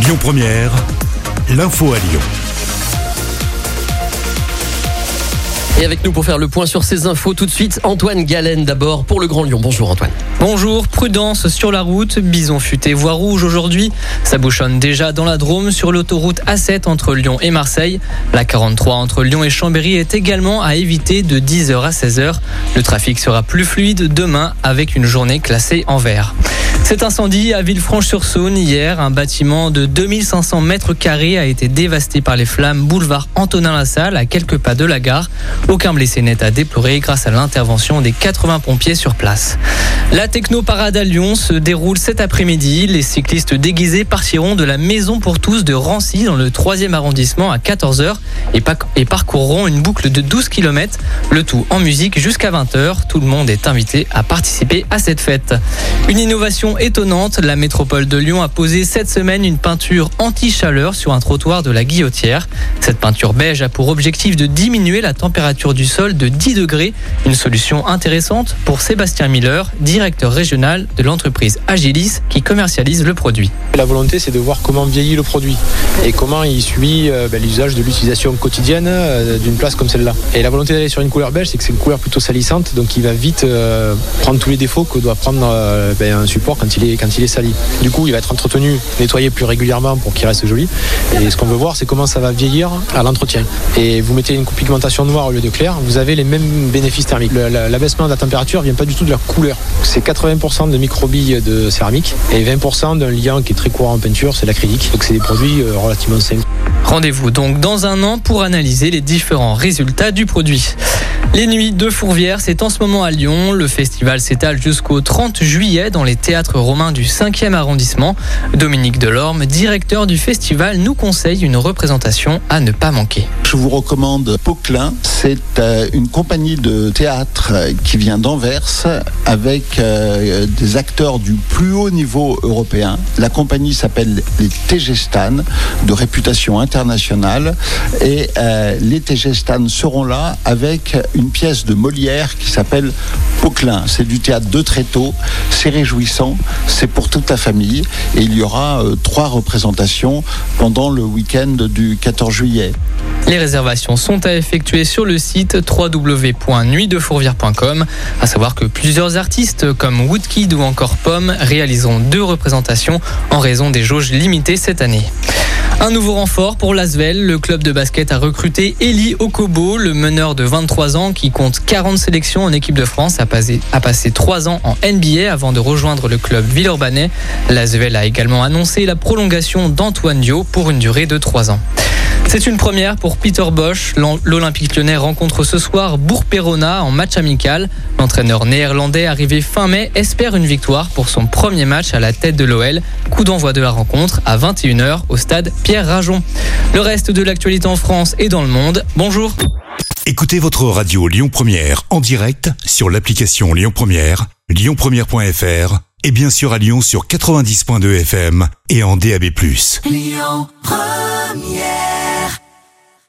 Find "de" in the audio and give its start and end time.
7.46-7.50, 21.22-21.40, 29.70-29.84, 34.74-34.86, 44.54-44.64, 45.64-45.74, 50.08-50.22, 58.06-58.16, 61.62-61.70, 64.36-64.46, 66.16-66.28, 70.96-71.02, 74.30-74.38, 77.74-77.82, 95.40-95.50, 98.06-98.10, 99.04-99.10, 100.70-100.76, 101.40-101.70, 111.72-111.90, 126.56-126.90, 135.86-135.92, 141.64-141.74, 144.50-144.62, 167.62-167.70, 170.34-170.42, 172.74-172.84, 175.52-175.60, 181.06-181.16, 192.36-192.44, 193.54-193.62, 197.10-197.22